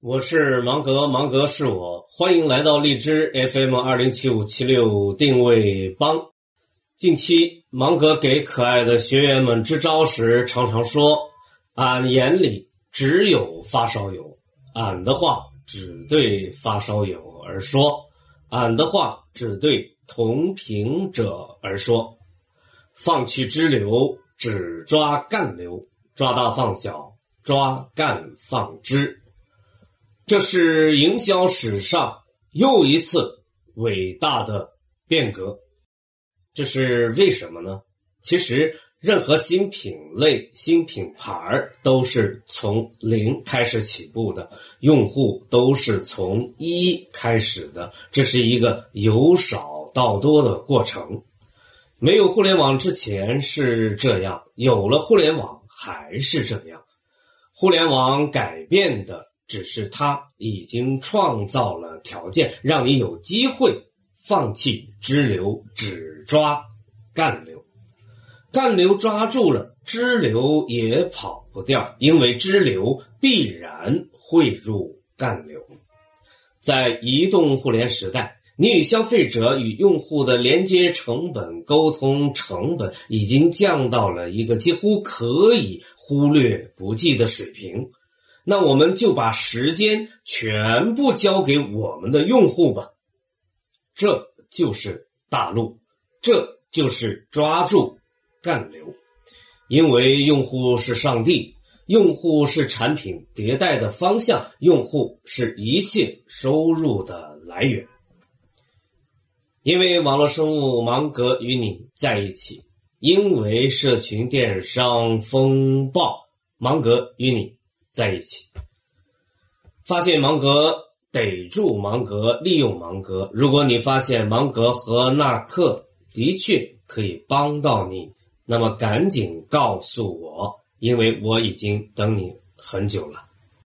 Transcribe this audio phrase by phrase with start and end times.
[0.00, 6.24] 我是芒格，芒格是我，欢迎来到荔枝 FM 二零七五七六定位帮。
[6.96, 11.18] 近期，芒格给可爱的学员们支招时，常常说
[11.74, 14.38] ：“俺眼里只有发烧友，
[14.72, 18.04] 俺的话只对发烧友而说，
[18.50, 22.16] 俺的话只对同频者而说。
[22.94, 25.84] 放弃支流，只抓干流，
[26.14, 27.12] 抓大放小，
[27.42, 29.20] 抓干放支。”
[30.28, 32.14] 这是营销史上
[32.52, 33.32] 又一次
[33.76, 34.68] 伟大的
[35.06, 35.58] 变革，
[36.52, 37.80] 这是为什么呢？
[38.20, 51.22] 其实，任何新品类、新品牌都是从零开始起步的，用户都是从一开始的，这是一个由少到多的过程。
[51.98, 56.84] 没有互联网之前是这样，有了互联网还是这样。
[57.54, 59.26] 互联网改变的。
[59.48, 63.76] 只是他已经创造了条件，让你有机会
[64.14, 66.62] 放弃支流，只抓
[67.12, 67.64] 干流。
[68.52, 75.60] 干流抓住了，支流也跑不掉，因为支流必然会入干流。
[76.60, 87.88] 在移动互联时代，你与消费者与用户的连接成本、沟通成本已经降到了一个几乎可以忽略不计的水平。
[88.50, 92.88] 那我们就把时间全部交给我们的用户吧，
[93.94, 95.78] 这就是大陆，
[96.22, 97.98] 这就是抓住
[98.40, 98.86] 干流，
[99.68, 101.54] 因为用户是上帝，
[101.88, 107.86] 用户是产品迭代的方向，用户是一切收入的来源。
[109.62, 112.62] 因为网络生物芒格与你在一起，
[112.98, 117.57] 因为社群电商风暴芒格与你。
[117.98, 118.46] 在一起，
[119.84, 120.72] 发现芒格，
[121.10, 123.28] 逮住芒格，利用芒格。
[123.32, 128.08] 如果你发现芒格和纳克的确可以帮到你，
[128.44, 133.27] 那么赶紧告诉我，因为我已经等你很久了。